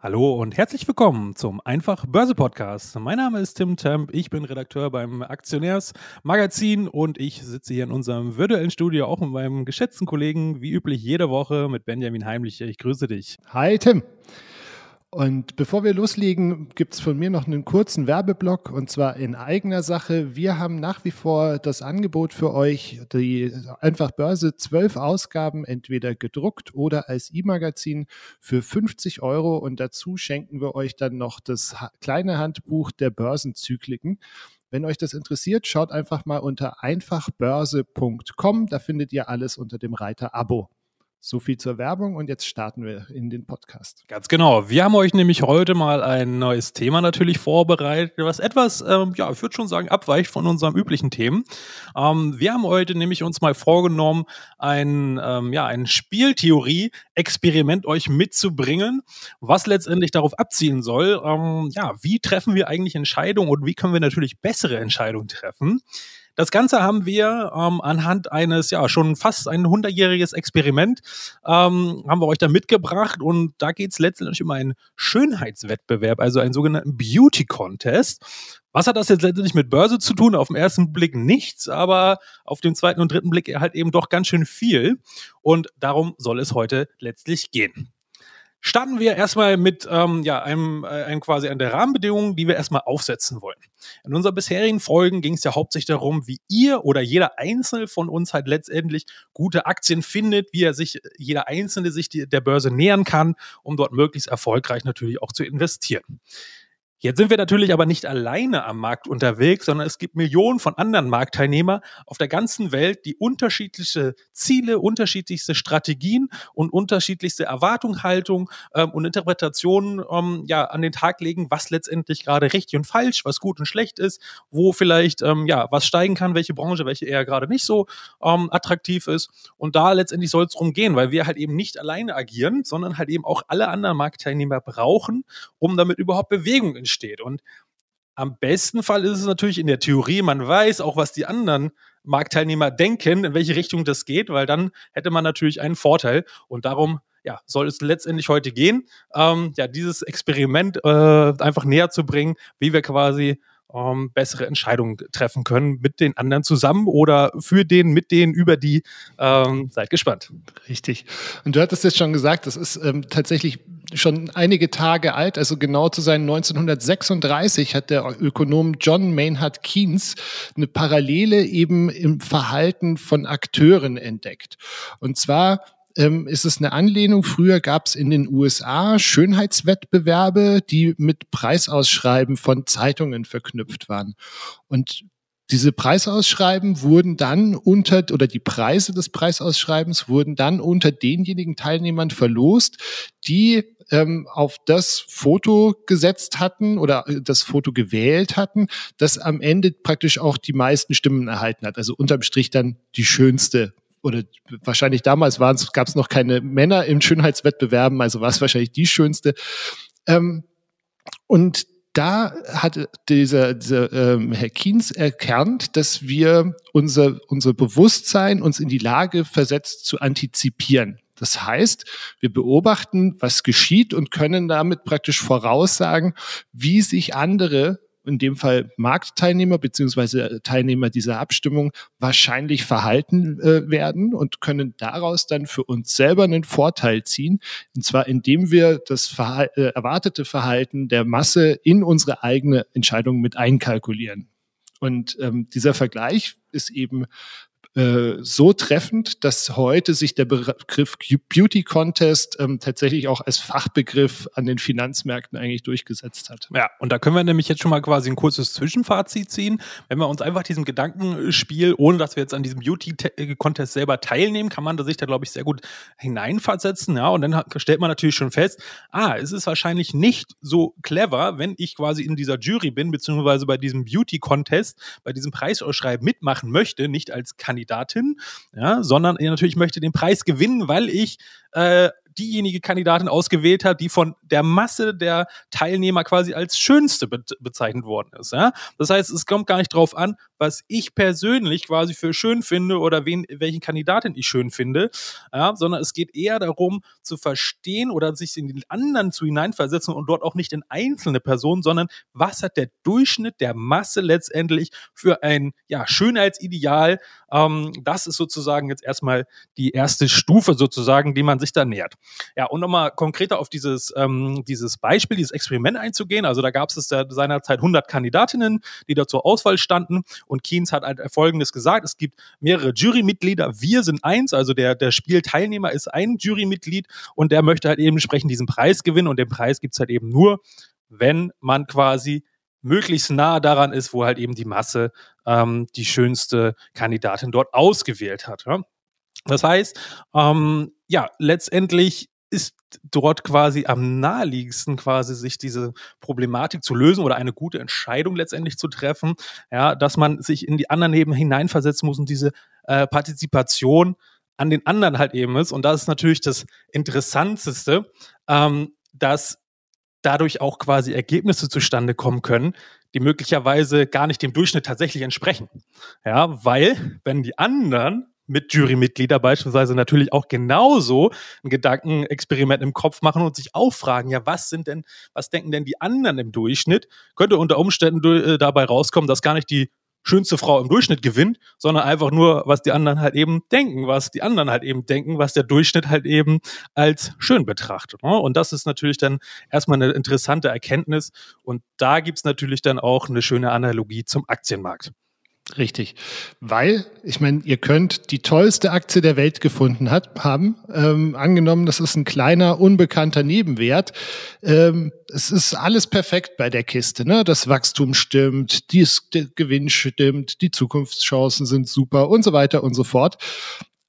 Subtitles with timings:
[0.00, 2.96] Hallo und herzlich willkommen zum Einfach Börse Podcast.
[3.00, 7.90] Mein Name ist Tim Temp, ich bin Redakteur beim Aktionärsmagazin und ich sitze hier in
[7.90, 12.66] unserem virtuellen Studio auch mit meinem geschätzten Kollegen, wie üblich jede Woche mit Benjamin Heimliche.
[12.66, 13.38] Ich grüße dich.
[13.48, 14.04] Hi Tim.
[15.10, 19.34] Und bevor wir loslegen, gibt es von mir noch einen kurzen Werbeblock und zwar in
[19.34, 20.36] eigener Sache.
[20.36, 23.50] Wir haben nach wie vor das Angebot für euch, die
[23.80, 28.04] Einfach Börse, zwölf Ausgaben, entweder gedruckt oder als E-Magazin
[28.38, 34.20] für 50 Euro und dazu schenken wir euch dann noch das kleine Handbuch der Börsenzykliken.
[34.70, 38.66] Wenn euch das interessiert, schaut einfach mal unter einfachbörse.com.
[38.66, 40.68] Da findet ihr alles unter dem Reiter Abo.
[41.20, 44.04] So viel zur Werbung und jetzt starten wir in den Podcast.
[44.06, 44.70] Ganz genau.
[44.70, 49.28] Wir haben euch nämlich heute mal ein neues Thema natürlich vorbereitet, was etwas, ähm, ja,
[49.32, 51.42] ich würde schon sagen, abweicht von unseren üblichen Themen.
[51.96, 54.26] Ähm, wir haben heute nämlich uns mal vorgenommen,
[54.58, 59.02] ein, ähm, ja, ein Spieltheorie-Experiment euch mitzubringen,
[59.40, 63.92] was letztendlich darauf abzielen soll, ähm, ja, wie treffen wir eigentlich Entscheidungen und wie können
[63.92, 65.80] wir natürlich bessere Entscheidungen treffen.
[66.38, 71.00] Das Ganze haben wir ähm, anhand eines, ja, schon fast ein hundertjähriges Experiment,
[71.44, 76.38] ähm, haben wir euch da mitgebracht und da geht es letztendlich um einen Schönheitswettbewerb, also
[76.38, 78.24] einen sogenannten Beauty Contest.
[78.70, 80.36] Was hat das jetzt letztendlich mit Börse zu tun?
[80.36, 84.08] Auf den ersten Blick nichts, aber auf den zweiten und dritten Blick halt eben doch
[84.08, 85.00] ganz schön viel.
[85.42, 87.92] Und darum soll es heute letztlich gehen.
[88.60, 92.56] Starten wir erstmal mit ähm, ja, einem, äh, einem quasi an der Rahmenbedingungen, die wir
[92.56, 93.58] erstmal aufsetzen wollen.
[94.04, 98.08] In unseren bisherigen Folgen ging es ja hauptsächlich darum, wie ihr oder jeder Einzelne von
[98.08, 102.72] uns halt letztendlich gute Aktien findet, wie er sich, jeder Einzelne sich die, der Börse
[102.72, 106.20] nähern kann, um dort möglichst erfolgreich natürlich auch zu investieren.
[107.00, 110.74] Jetzt sind wir natürlich aber nicht alleine am Markt unterwegs, sondern es gibt Millionen von
[110.74, 118.90] anderen Marktteilnehmern auf der ganzen Welt, die unterschiedliche Ziele, unterschiedlichste Strategien und unterschiedlichste Erwartungshaltung ähm,
[118.90, 123.38] und Interpretationen ähm, ja an den Tag legen, was letztendlich gerade richtig und falsch, was
[123.38, 124.20] gut und schlecht ist,
[124.50, 127.86] wo vielleicht ähm, ja was steigen kann, welche Branche, welche eher gerade nicht so
[128.20, 129.30] ähm, attraktiv ist.
[129.56, 132.98] Und da letztendlich soll es darum gehen, weil wir halt eben nicht alleine agieren, sondern
[132.98, 135.22] halt eben auch alle anderen Marktteilnehmer brauchen,
[135.60, 137.20] um damit überhaupt Bewegung in entsteht.
[137.20, 137.42] Und
[138.14, 141.70] am besten Fall ist es natürlich in der Theorie, man weiß auch, was die anderen
[142.02, 146.24] Marktteilnehmer denken, in welche Richtung das geht, weil dann hätte man natürlich einen Vorteil.
[146.48, 150.88] Und darum ja, soll es letztendlich heute gehen, ähm, ja, dieses Experiment äh,
[151.38, 153.40] einfach näher zu bringen, wie wir quasi
[153.72, 158.56] ähm, bessere Entscheidungen treffen können mit den anderen zusammen oder für den, mit denen, über
[158.56, 158.82] die.
[159.18, 160.32] Ähm, seid gespannt.
[160.68, 161.04] Richtig.
[161.44, 163.60] Und du hattest jetzt schon gesagt, das ist ähm, tatsächlich
[163.94, 170.14] schon einige Tage alt, also genau zu sein, 1936 hat der Ökonom John Maynard Keynes
[170.56, 174.56] eine Parallele eben im Verhalten von Akteuren entdeckt.
[175.00, 175.62] Und zwar
[175.96, 177.22] ähm, ist es eine Anlehnung.
[177.22, 184.14] Früher gab es in den USA Schönheitswettbewerbe, die mit Preisausschreiben von Zeitungen verknüpft waren.
[184.68, 185.04] Und
[185.50, 192.10] diese Preisausschreiben wurden dann unter, oder die Preise des Preisausschreibens wurden dann unter denjenigen Teilnehmern
[192.10, 192.76] verlost,
[193.26, 199.40] die ähm, auf das Foto gesetzt hatten oder äh, das Foto gewählt hatten, das am
[199.40, 201.76] Ende praktisch auch die meisten Stimmen erhalten hat.
[201.76, 204.22] Also unterm Strich dann die schönste oder
[204.62, 209.34] wahrscheinlich damals gab es noch keine Männer in Schönheitswettbewerben, also war es wahrscheinlich die schönste.
[210.06, 210.44] Ähm,
[211.26, 218.60] und da hat dieser, dieser ähm, Herr Kiens erkannt, dass wir unser, unser Bewusstsein uns
[218.60, 221.00] in die Lage versetzt zu antizipieren.
[221.18, 221.84] Das heißt,
[222.20, 226.14] wir beobachten, was geschieht und können damit praktisch voraussagen,
[226.52, 234.14] wie sich andere in dem Fall Marktteilnehmer beziehungsweise Teilnehmer dieser Abstimmung wahrscheinlich verhalten äh, werden
[234.14, 237.40] und können daraus dann für uns selber einen Vorteil ziehen.
[237.76, 243.20] Und zwar indem wir das Verhal äh, erwartete Verhalten der Masse in unsere eigene Entscheidung
[243.20, 244.28] mit einkalkulieren.
[244.80, 247.04] Und ähm, dieser Vergleich ist eben
[247.74, 250.96] äh, so treffend, dass heute sich der Begriff
[251.28, 256.48] Beauty Contest ähm, tatsächlich auch als Fachbegriff an den Finanzmärkten eigentlich durchgesetzt hat.
[256.54, 259.60] Ja, und da können wir nämlich jetzt schon mal quasi ein kurzes Zwischenfazit ziehen.
[259.88, 262.94] Wenn wir uns einfach diesem Gedankenspiel, ohne dass wir jetzt an diesem Beauty
[263.36, 265.60] Contest selber teilnehmen, kann man da sich da, glaube ich, sehr gut
[265.98, 266.96] hineinversetzen.
[266.96, 271.38] Ja, und dann stellt man natürlich schon fest, ah, es ist wahrscheinlich nicht so clever,
[271.38, 276.04] wenn ich quasi in dieser Jury bin, beziehungsweise bei diesem Beauty Contest, bei diesem Preisausschreiben
[276.04, 278.16] mitmachen möchte, nicht als Kandidat Kandidatin,
[278.54, 281.18] ja, sondern natürlich möchte den Preis gewinnen, weil ich
[281.52, 287.22] äh, diejenige Kandidatin ausgewählt hat, die von der Masse der Teilnehmer quasi als schönste be
[287.40, 288.32] bezeichnet worden ist.
[288.32, 288.52] Ja?
[288.78, 292.78] Das heißt, es kommt gar nicht drauf an, was ich persönlich quasi für schön finde
[292.78, 294.90] oder wen, welchen Kandidatin ich schön finde,
[295.32, 295.54] ja?
[295.56, 300.08] sondern es geht eher darum zu verstehen oder sich in den anderen zu hineinversetzen und
[300.08, 305.22] dort auch nicht in einzelne Personen, sondern was hat der Durchschnitt der Masse letztendlich für
[305.22, 306.98] ein ja, Schönheitsideal.
[307.30, 309.26] Ähm, das ist sozusagen jetzt erstmal
[309.56, 311.94] die erste Stufe sozusagen, die man sich da nähert.
[312.36, 316.24] Ja, und nochmal konkreter auf dieses, ähm, dieses Beispiel, dieses Experiment einzugehen.
[316.24, 320.02] Also da gab es seinerzeit 100 Kandidatinnen, die da zur Auswahl standen.
[320.26, 321.84] Und Keynes hat halt Folgendes gesagt.
[321.84, 323.60] Es gibt mehrere Jurymitglieder.
[323.60, 327.96] Wir sind eins, also der, der Spielteilnehmer ist ein Jurymitglied und der möchte halt eben
[327.96, 329.08] entsprechend diesen Preis gewinnen.
[329.08, 330.40] Und den Preis gibt's halt eben nur,
[330.88, 332.24] wenn man quasi
[332.62, 334.92] möglichst nah daran ist, wo halt eben die Masse
[335.26, 338.44] ähm, die schönste Kandidatin dort ausgewählt hat.
[338.46, 338.62] Ja?
[339.28, 339.78] Das heißt,
[340.14, 347.16] ähm, ja, letztendlich ist dort quasi am naheliegendsten quasi sich diese Problematik zu lösen oder
[347.16, 349.14] eine gute Entscheidung letztendlich zu treffen,
[349.50, 352.32] ja, dass man sich in die anderen eben hineinversetzen muss und diese
[352.64, 353.96] äh, Partizipation
[354.36, 355.52] an den anderen halt eben ist.
[355.52, 357.90] Und das ist natürlich das Interessanteste,
[358.28, 359.38] ähm, dass
[360.02, 362.54] dadurch auch quasi Ergebnisse zustande kommen können,
[362.94, 365.48] die möglicherweise gar nicht dem Durchschnitt tatsächlich entsprechen.
[366.04, 371.10] Ja, weil wenn die anderen mit Jurymitglieder beispielsweise natürlich auch genauso
[371.42, 374.84] ein Gedankenexperiment im Kopf machen und sich auch fragen, ja, was sind denn,
[375.14, 376.88] was denken denn die anderen im Durchschnitt?
[377.16, 379.70] Könnte unter Umständen äh, dabei rauskommen, dass gar nicht die
[380.02, 384.10] schönste Frau im Durchschnitt gewinnt, sondern einfach nur, was die anderen halt eben denken, was
[384.10, 386.38] die anderen halt eben denken, was der Durchschnitt halt eben
[386.74, 388.02] als schön betrachtet.
[388.02, 388.16] Ne?
[388.16, 389.18] Und das ist natürlich dann
[389.50, 391.10] erstmal eine interessante Erkenntnis.
[391.42, 394.92] Und da gibt's natürlich dann auch eine schöne Analogie zum Aktienmarkt.
[395.56, 395.94] Richtig.
[396.40, 400.56] Weil, ich meine, ihr könnt die tollste Aktie der Welt gefunden hat, haben.
[400.72, 403.92] Ähm, angenommen, das ist ein kleiner, unbekannter Nebenwert.
[404.42, 407.06] Ähm, es ist alles perfekt bei der Kiste.
[407.06, 407.24] Ne?
[407.24, 412.74] Das Wachstum stimmt, die, der Gewinn stimmt, die Zukunftschancen sind super und so weiter und
[412.74, 413.16] so fort.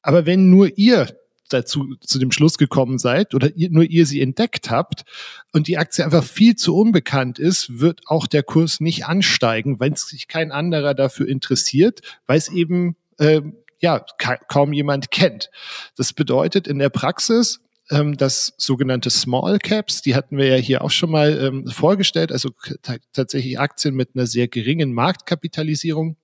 [0.01, 1.07] Aber wenn nur ihr
[1.49, 5.03] dazu zu dem Schluss gekommen seid oder ihr, nur ihr sie entdeckt habt
[5.51, 9.95] und die Aktie einfach viel zu unbekannt ist, wird auch der Kurs nicht ansteigen, wenn
[9.95, 13.41] sich kein anderer dafür interessiert, weil es eben äh,
[13.81, 15.49] ja ka kaum jemand kennt.
[15.95, 20.83] Das bedeutet in der Praxis, ähm, dass sogenannte Small Caps, die hatten wir ja hier
[20.83, 22.51] auch schon mal ähm, vorgestellt, also
[23.13, 26.17] tatsächlich Aktien mit einer sehr geringen Marktkapitalisierung,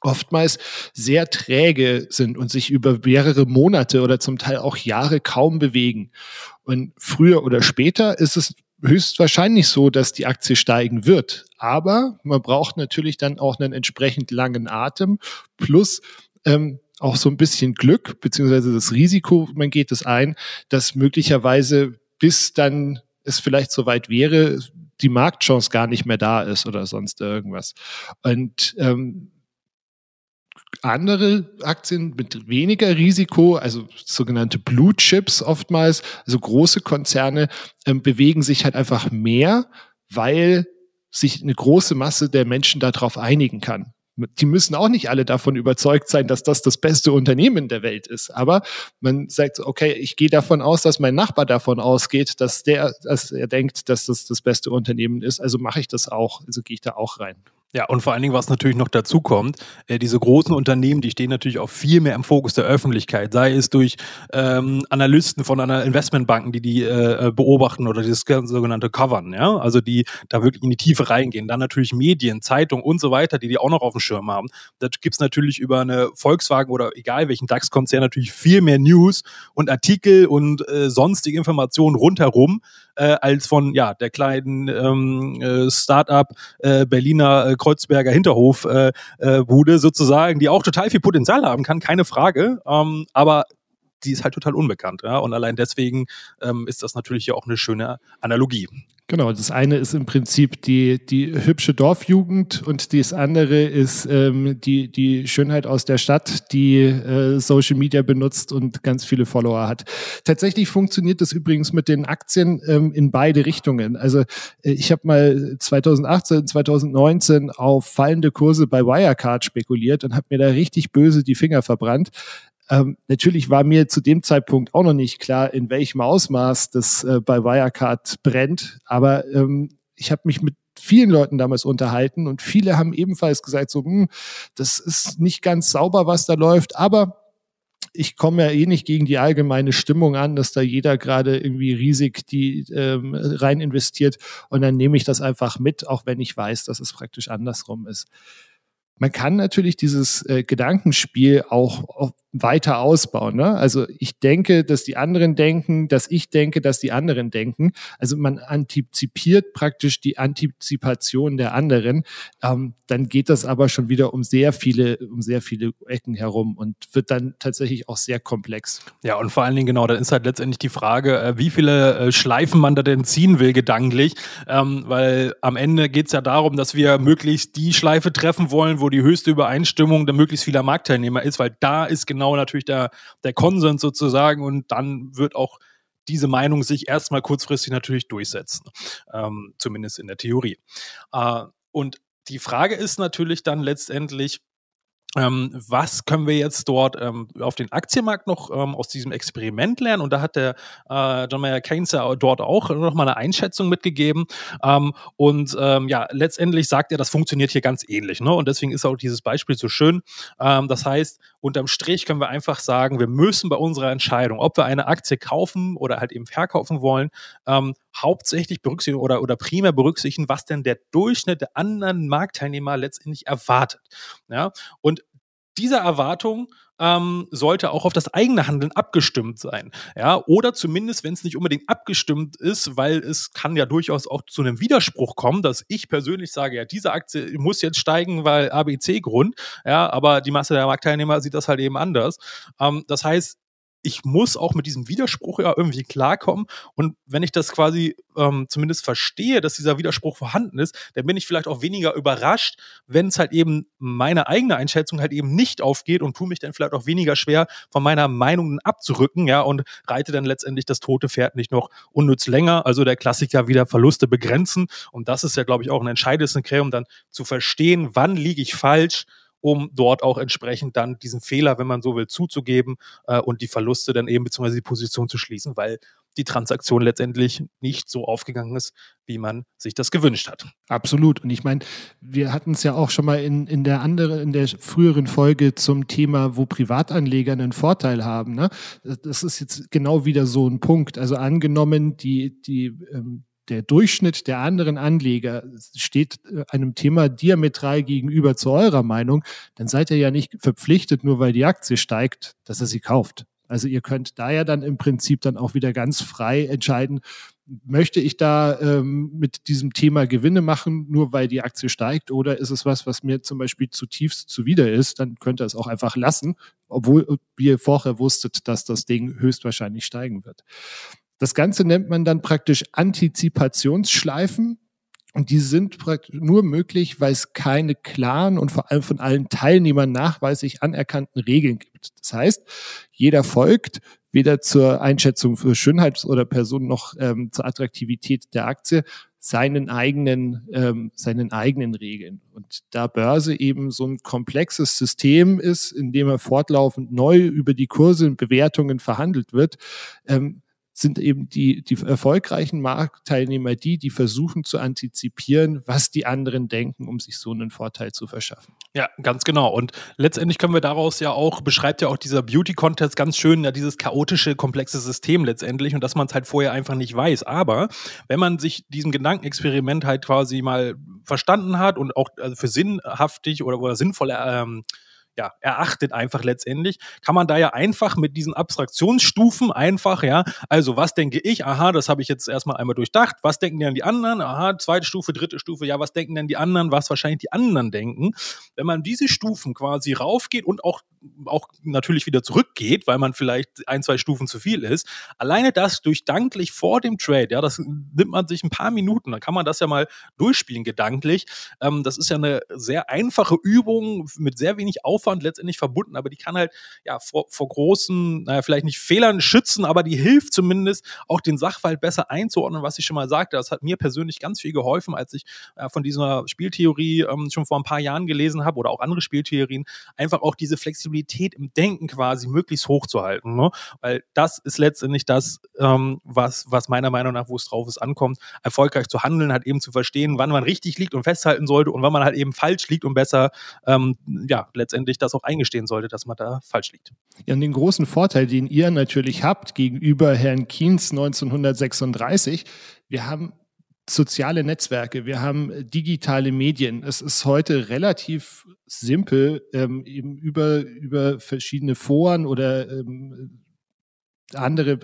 [0.00, 0.58] oftmals
[0.92, 6.12] sehr träge sind und sich über mehrere Monate oder zum Teil auch Jahre kaum bewegen.
[6.62, 11.46] Und früher oder später ist es höchstwahrscheinlich so, dass die Aktie steigen wird.
[11.58, 15.18] Aber man braucht natürlich dann auch einen entsprechend langen Atem
[15.56, 16.00] plus
[16.44, 20.36] ähm, auch so ein bisschen Glück, beziehungsweise das Risiko, man geht es ein,
[20.68, 24.58] dass möglicherweise bis dann es vielleicht soweit wäre,
[25.00, 27.74] die Marktchance gar nicht mehr da ist oder sonst irgendwas.
[28.22, 29.30] Und ähm,
[30.82, 37.48] andere Aktien mit weniger Risiko, also sogenannte Blue Chips oftmals, also große Konzerne,
[37.86, 39.66] ähm, bewegen sich halt einfach mehr,
[40.10, 40.66] weil
[41.10, 43.92] sich eine große Masse der Menschen darauf einigen kann.
[44.40, 48.08] Die müssen auch nicht alle davon überzeugt sein, dass das das beste Unternehmen der Welt
[48.08, 48.30] ist.
[48.30, 48.62] Aber
[49.00, 53.30] man sagt, okay, ich gehe davon aus, dass mein Nachbar davon ausgeht, dass der, dass
[53.30, 55.40] er denkt, dass das das beste Unternehmen ist.
[55.40, 56.44] Also mache ich das auch.
[56.46, 57.36] Also gehe ich da auch rein.
[57.74, 59.58] Ja, und vor allen Dingen, was natürlich noch dazu kommt,
[59.88, 63.52] äh, diese großen Unternehmen, die stehen natürlich auch viel mehr im Fokus der Öffentlichkeit, sei
[63.52, 63.96] es durch
[64.32, 69.54] ähm, Analysten von einer Investmentbanken, die die äh, äh beobachten oder das sogenannte Covern, ja,
[69.58, 71.46] also die da wirklich in die Tiefe reingehen.
[71.46, 74.48] Dann natürlich Medien, Zeitungen und so weiter, die die auch noch auf dem Schirm haben.
[74.78, 79.68] Da gibt's natürlich über eine Volkswagen oder egal welchen DAX-Konzern natürlich viel mehr News und
[79.68, 82.62] Artikel und äh, sonstige Informationen rundherum,
[82.98, 88.92] äh, als von ja der kleinen ähm, äh, Start-up äh, Berliner äh, Kreuzberger Hinterhof äh,
[89.18, 92.60] äh, Bude sozusagen, die auch total viel Potenzial haben kann, keine Frage.
[92.66, 93.44] Ähm, aber
[94.04, 95.02] die ist halt total unbekannt.
[95.02, 95.18] Ja?
[95.18, 96.06] Und allein deswegen
[96.40, 98.68] ähm, ist das natürlich ja auch eine schöne Analogie.
[99.10, 104.60] Genau, das eine ist im Prinzip die, die hübsche Dorfjugend und das andere ist ähm,
[104.60, 109.66] die, die Schönheit aus der Stadt, die äh, Social Media benutzt und ganz viele Follower
[109.66, 109.86] hat.
[110.24, 113.96] Tatsächlich funktioniert das übrigens mit den Aktien ähm, in beide Richtungen.
[113.96, 114.20] Also
[114.62, 120.38] äh, ich habe mal 2018, 2019 auf fallende Kurse bei Wirecard spekuliert und habe mir
[120.38, 122.10] da richtig böse die Finger verbrannt.
[122.70, 127.04] Ähm, natürlich war mir zu dem Zeitpunkt auch noch nicht klar, in welchem Ausmaß das
[127.04, 132.40] äh, bei Wirecard brennt, aber ähm, ich habe mich mit vielen Leuten damals unterhalten und
[132.42, 134.08] viele haben ebenfalls gesagt, so, hm,
[134.54, 137.18] das ist nicht ganz sauber, was da läuft, aber
[137.92, 141.72] ich komme ja eh nicht gegen die allgemeine Stimmung an, dass da jeder gerade irgendwie
[141.72, 144.18] riesig die ähm, rein investiert.
[144.50, 147.86] Und dann nehme ich das einfach mit, auch wenn ich weiß, dass es praktisch andersrum
[147.86, 148.06] ist.
[148.98, 153.36] Man kann natürlich dieses äh, Gedankenspiel auch weiter ausbauen.
[153.36, 153.56] Ne?
[153.56, 157.72] Also ich denke, dass die anderen denken, dass ich denke, dass die anderen denken.
[157.98, 162.04] Also man antizipiert praktisch die Antizipation der anderen.
[162.42, 166.56] Ähm, dann geht das aber schon wieder um sehr viele, um sehr viele Ecken herum
[166.56, 168.82] und wird dann tatsächlich auch sehr komplex.
[169.02, 171.98] Ja, und vor allen Dingen genau, dann ist halt letztendlich die Frage, äh, wie viele
[171.98, 174.14] äh, Schleifen man da denn ziehen will, gedanklich.
[174.46, 178.80] Ähm, weil am Ende geht es ja darum, dass wir möglichst die Schleife treffen wollen,
[178.80, 182.64] wo die höchste Übereinstimmung der möglichst vieler Marktteilnehmer ist, weil da ist genau genau natürlich
[182.64, 182.90] der,
[183.24, 185.58] der Konsens sozusagen und dann wird auch
[186.08, 188.70] diese Meinung sich erstmal kurzfristig natürlich durchsetzen,
[189.12, 190.58] ähm, zumindest in der Theorie.
[191.12, 194.40] Äh, und die Frage ist natürlich dann letztendlich,
[195.16, 199.80] ähm, was können wir jetzt dort ähm, auf den Aktienmarkt noch ähm, aus diesem Experiment
[199.80, 200.02] lernen?
[200.02, 200.54] Und da hat der
[200.90, 204.26] äh, John Mayer Keynes ja dort auch noch mal eine Einschätzung mitgegeben.
[204.62, 208.20] Ähm, und ähm, ja, letztendlich sagt er, das funktioniert hier ganz ähnlich.
[208.20, 208.32] Ne?
[208.32, 210.02] Und deswegen ist auch dieses Beispiel so schön.
[210.38, 214.58] Ähm, das heißt, unterm Strich können wir einfach sagen, wir müssen bei unserer Entscheidung, ob
[214.58, 217.08] wir eine Aktie kaufen oder halt eben verkaufen wollen,
[218.02, 223.82] hauptsächlich berücksichtigen oder, oder primär berücksichtigen, was denn der Durchschnitt der anderen Marktteilnehmer letztendlich erwartet.
[224.28, 224.52] Ja?
[224.80, 225.04] Und
[225.58, 229.72] diese Erwartung ähm, sollte auch auf das eigene Handeln abgestimmt sein.
[229.96, 234.22] Ja, oder zumindest, wenn es nicht unbedingt abgestimmt ist, weil es kann ja durchaus auch
[234.22, 238.50] zu einem Widerspruch kommen, dass ich persönlich sage, ja, diese Aktie muss jetzt steigen, weil
[238.50, 242.18] ABC-Grund, ja, aber die Masse der Marktteilnehmer sieht das halt eben anders.
[242.60, 243.38] Ähm, das heißt,
[243.82, 246.46] ich muss auch mit diesem Widerspruch ja irgendwie klarkommen.
[246.74, 251.16] Und wenn ich das quasi ähm, zumindest verstehe, dass dieser Widerspruch vorhanden ist, dann bin
[251.16, 255.62] ich vielleicht auch weniger überrascht, wenn es halt eben meine eigene Einschätzung halt eben nicht
[255.62, 259.62] aufgeht und tue mich dann vielleicht auch weniger schwer, von meiner Meinung abzurücken, ja, und
[259.86, 262.66] reite dann letztendlich das tote Pferd nicht noch unnütz länger.
[262.66, 264.66] Also der Klassiker wieder Verluste begrenzen.
[264.92, 268.42] Und das ist ja, glaube ich, auch ein entscheidendes Kriterium, dann zu verstehen, wann liege
[268.42, 269.04] ich falsch
[269.40, 272.76] um dort auch entsprechend dann diesen Fehler, wenn man so will, zuzugeben
[273.06, 275.78] äh, und die Verluste dann eben beziehungsweise die Position zu schließen, weil
[276.18, 278.72] die Transaktion letztendlich nicht so aufgegangen ist,
[279.06, 280.46] wie man sich das gewünscht hat.
[280.68, 281.22] Absolut.
[281.22, 281.60] Und ich meine,
[282.00, 285.54] wir hatten es ja auch schon mal in, in der anderen, in der früheren Folge
[285.54, 288.34] zum Thema, wo Privatanleger einen Vorteil haben.
[288.34, 288.50] Ne?
[288.82, 290.98] Das ist jetzt genau wieder so ein Punkt.
[290.98, 297.82] Also angenommen, die, die ähm, der Durchschnitt der anderen Anleger steht äh, einem Thema diametral
[297.82, 299.24] gegenüber zu eurer Meinung,
[299.54, 303.26] dann seid ihr ja nicht verpflichtet, nur weil die Aktie steigt, dass er sie kauft.
[303.48, 307.00] Also ihr könnt da ja dann im Prinzip dann auch wieder ganz frei entscheiden,
[307.64, 312.38] möchte ich da ähm, mit diesem Thema Gewinne machen, nur weil die Aktie steigt, oder
[312.38, 315.66] ist es was, was mir zum Beispiel zutiefst zuwider ist, dann könnt ihr es auch
[315.66, 316.36] einfach lassen,
[316.68, 320.44] obwohl ihr vorher wusstet, dass das Ding höchstwahrscheinlich steigen wird.
[321.18, 324.58] Das Ganze nennt man dann praktisch Antizipationsschleifen.
[325.14, 325.78] Und die sind
[326.12, 331.58] nur möglich, weil es keine klaren und vor allem von allen Teilnehmern nachweislich anerkannten Regeln
[331.58, 331.90] gibt.
[332.00, 332.42] Das heißt,
[332.92, 333.80] jeder folgt
[334.12, 338.84] weder zur Einschätzung für Schönheit oder Person noch ähm, zur Attraktivität der Aktie
[339.18, 342.20] seinen eigenen, ähm, seinen eigenen Regeln.
[342.32, 347.54] Und da Börse eben so ein komplexes System ist, in dem er fortlaufend neu über
[347.54, 349.56] die Kurse und Bewertungen verhandelt wird,
[350.06, 350.42] ähm,
[350.80, 356.88] sind eben die, die erfolgreichen Marktteilnehmer die, die versuchen zu antizipieren, was die anderen denken,
[356.88, 358.54] um sich so einen Vorteil zu verschaffen.
[358.74, 359.48] Ja, ganz genau.
[359.48, 363.50] Und letztendlich können wir daraus ja auch, beschreibt ja auch dieser Beauty-Contest ganz schön, ja,
[363.50, 367.24] dieses chaotische, komplexe System letztendlich und dass man es halt vorher einfach nicht weiß.
[367.24, 367.68] Aber
[368.06, 373.42] wenn man sich diesem Gedankenexperiment halt quasi mal verstanden hat und auch also für sinnhaftig
[373.42, 374.64] oder, oder sinnvoll ähm,
[375.18, 380.76] ja, erachtet einfach letztendlich, kann man da ja einfach mit diesen Abstraktionsstufen einfach, ja, also
[380.76, 383.82] was denke ich, aha, das habe ich jetzt erstmal einmal durchdacht, was denken denn die
[383.82, 387.32] anderen, aha, zweite Stufe, dritte Stufe, ja, was denken denn die anderen, was wahrscheinlich die
[387.32, 388.12] anderen denken.
[388.54, 390.82] Wenn man diese Stufen quasi raufgeht und auch,
[391.24, 394.86] auch natürlich wieder zurückgeht, weil man vielleicht ein, zwei Stufen zu viel ist,
[395.18, 399.20] alleine das durchdanklich vor dem Trade, ja, das nimmt man sich ein paar Minuten, dann
[399.20, 399.86] kann man das ja mal
[400.16, 401.26] durchspielen gedanklich.
[401.60, 406.10] Ähm, das ist ja eine sehr einfache Übung mit sehr wenig Aufwand letztendlich verbunden, aber
[406.10, 406.52] die kann halt
[406.84, 411.38] ja vor, vor großen, naja, vielleicht nicht Fehlern schützen, aber die hilft zumindest auch den
[411.38, 413.36] Sachverhalt besser einzuordnen, was ich schon mal sagte.
[413.36, 415.24] Das hat mir persönlich ganz viel geholfen, als ich
[415.56, 419.00] äh, von dieser Spieltheorie ähm, schon vor ein paar Jahren gelesen habe oder auch andere
[419.00, 419.64] Spieltheorien,
[419.96, 423.36] einfach auch diese Flexibilität Flexibilität im Denken quasi möglichst hoch zu halten.
[423.36, 423.50] Ne?
[423.80, 427.78] Weil das ist letztendlich das, ähm, was, was meiner Meinung nach, wo es drauf ist,
[427.78, 431.70] ankommt, erfolgreich zu handeln, hat eben zu verstehen, wann man richtig liegt und festhalten sollte
[431.70, 433.30] und wann man halt eben falsch liegt und besser,
[433.66, 433.96] ähm,
[434.28, 436.92] ja, letztendlich das auch eingestehen sollte, dass man da falsch liegt.
[437.26, 442.44] Ja, und den großen Vorteil, den ihr natürlich habt gegenüber Herrn Keynes 1936,
[442.88, 443.32] wir haben
[443.90, 446.82] soziale Netzwerke, wir haben digitale Medien.
[446.82, 453.44] Es ist heute relativ simpel, ähm, eben über, über verschiedene Foren oder ähm,
[454.34, 454.78] andere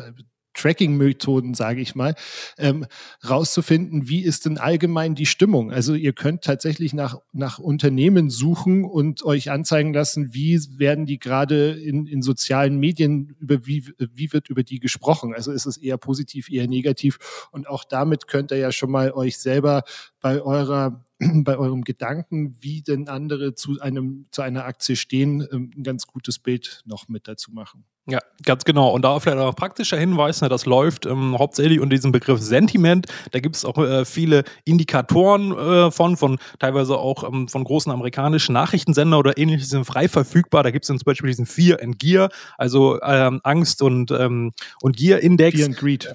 [0.54, 2.14] Tracking-Methoden, sage ich mal,
[2.58, 2.86] ähm,
[3.28, 5.70] rauszufinden, wie ist denn allgemein die Stimmung.
[5.70, 11.18] Also ihr könnt tatsächlich nach, nach Unternehmen suchen und euch anzeigen lassen, wie werden die
[11.18, 15.34] gerade in, in sozialen Medien, über wie, wie wird über die gesprochen.
[15.34, 17.48] Also ist es eher positiv, eher negativ.
[17.50, 19.82] Und auch damit könnt ihr ja schon mal euch selber
[20.20, 21.04] bei eurer
[21.44, 26.06] bei eurem Gedanken, wie denn andere zu einem zu einer Aktie stehen, ähm, ein ganz
[26.06, 27.84] gutes Bild noch mit dazu machen.
[28.06, 28.90] Ja, ganz genau.
[28.90, 33.06] Und da vielleicht auch praktischer Hinweis, ne, das läuft ähm, hauptsächlich unter diesem Begriff Sentiment.
[33.30, 37.90] Da gibt es auch äh, viele Indikatoren äh, von, von teilweise auch ähm, von großen
[37.90, 40.62] amerikanischen Nachrichtensender oder ähnliches sind frei verfügbar.
[40.62, 44.98] Da gibt es zum Beispiel diesen Fear and Gear, also ähm, Angst und, ähm, und
[44.98, 45.56] Gear Index.
[45.56, 46.14] Fear and Greed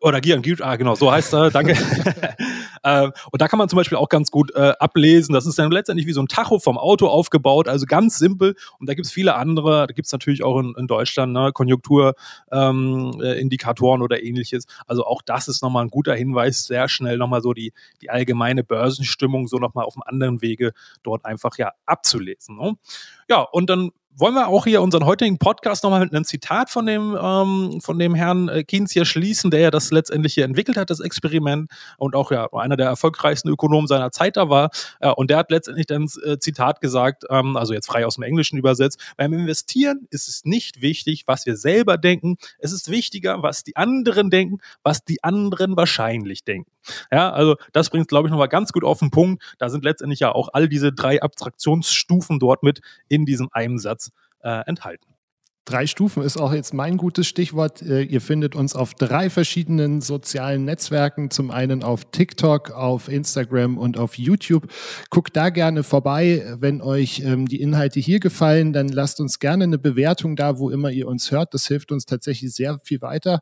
[0.00, 1.76] oder Gear and Gear, ah genau, so heißt er, danke.
[2.82, 5.32] äh, und da kann man zum Beispiel auch ganz gut äh, ablesen.
[5.32, 8.54] Das ist dann letztendlich wie so ein Tacho vom Auto aufgebaut, also ganz simpel.
[8.78, 11.52] Und da gibt es viele andere, da gibt es natürlich auch in, in Deutschland ne,
[11.52, 14.66] Konjunkturindikatoren ähm, äh, oder ähnliches.
[14.86, 18.64] Also auch das ist nochmal ein guter Hinweis, sehr schnell nochmal so die, die allgemeine
[18.64, 20.72] Börsenstimmung so nochmal auf einem anderen Wege
[21.02, 22.56] dort einfach ja abzulesen.
[22.56, 22.74] Ne?
[23.28, 26.86] Ja, und dann wollen wir auch hier unseren heutigen Podcast nochmal mit einem Zitat von
[26.86, 30.76] dem, ähm, von dem Herrn äh, Keynes hier schließen, der ja das letztendlich hier entwickelt
[30.76, 34.70] hat, das Experiment und auch ja einer der erfolgreichsten Ökonomen seiner Zeit da war.
[35.00, 38.24] Äh, und der hat letztendlich dann äh, Zitat gesagt, ähm, also jetzt frei aus dem
[38.24, 43.42] Englischen übersetzt, beim Investieren ist es nicht wichtig, was wir selber denken, es ist wichtiger,
[43.42, 46.71] was die anderen denken, was die anderen wahrscheinlich denken.
[47.10, 49.42] Ja, also das bringt, glaube ich, nochmal ganz gut auf den Punkt.
[49.58, 54.10] Da sind letztendlich ja auch all diese drei Abstraktionsstufen dort mit in diesem einen Satz
[54.40, 55.12] äh, enthalten.
[55.64, 57.82] Drei Stufen ist auch jetzt mein gutes Stichwort.
[57.82, 61.30] Äh, ihr findet uns auf drei verschiedenen sozialen Netzwerken.
[61.30, 64.66] Zum einen auf TikTok, auf Instagram und auf YouTube.
[65.10, 66.56] Guckt da gerne vorbei.
[66.58, 70.68] Wenn euch ähm, die Inhalte hier gefallen, dann lasst uns gerne eine Bewertung da, wo
[70.68, 71.54] immer ihr uns hört.
[71.54, 73.38] Das hilft uns tatsächlich sehr viel weiter.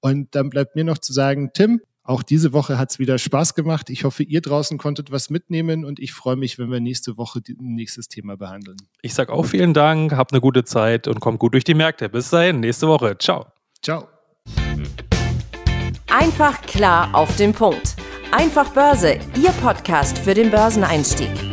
[0.00, 3.54] Und dann bleibt mir noch zu sagen, Tim, auch diese Woche hat es wieder Spaß
[3.54, 3.88] gemacht.
[3.88, 7.40] Ich hoffe, ihr draußen konntet was mitnehmen und ich freue mich, wenn wir nächste Woche
[7.48, 8.76] ein nächstes Thema behandeln.
[9.02, 12.08] Ich sage auch vielen Dank, habt eine gute Zeit und kommt gut durch die Märkte.
[12.08, 13.16] Bis dahin, nächste Woche.
[13.18, 13.46] Ciao.
[13.82, 14.08] Ciao.
[16.08, 17.96] Einfach klar auf den Punkt.
[18.32, 21.51] Einfach Börse, Ihr Podcast für den Börseneinstieg.